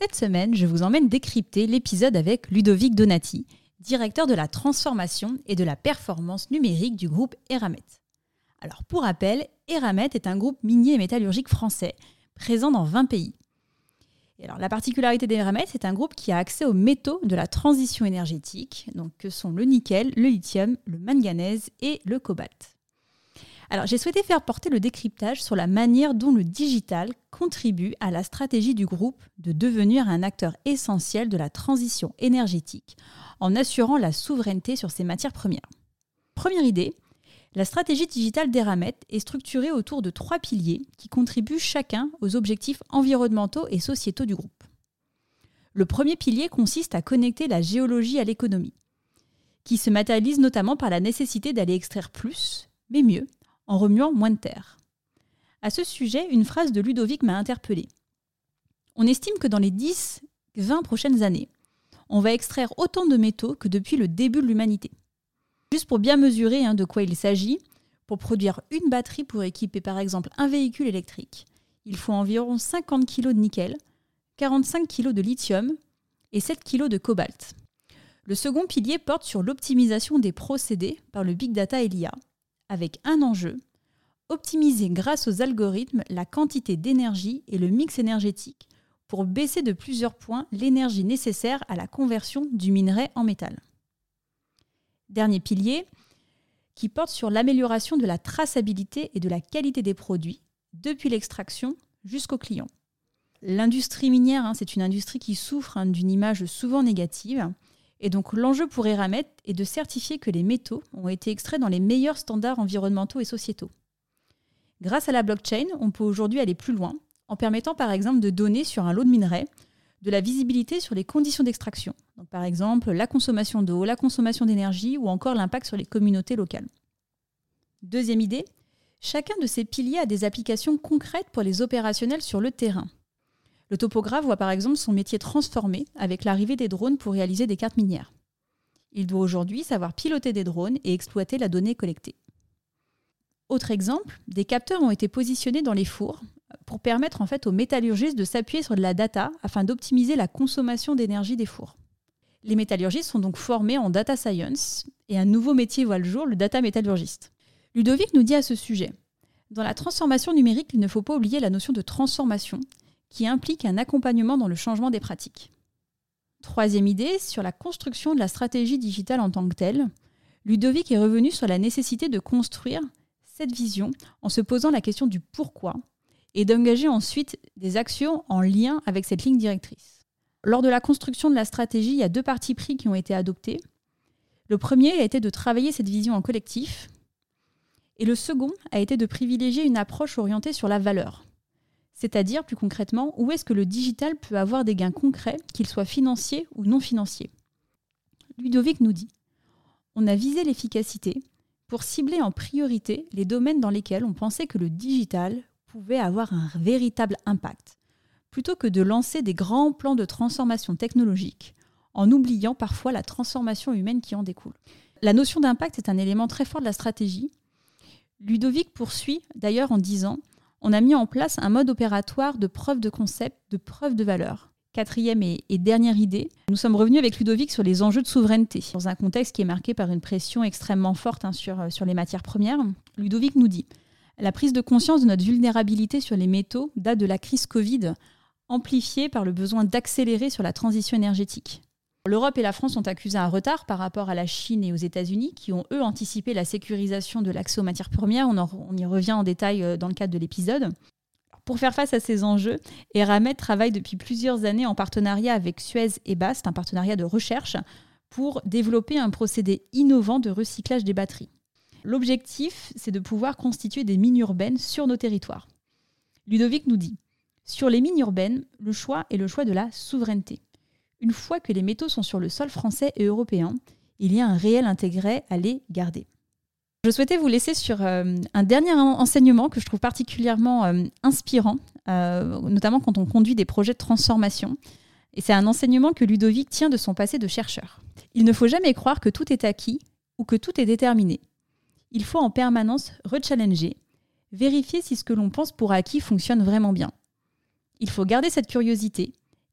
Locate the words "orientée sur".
190.18-190.68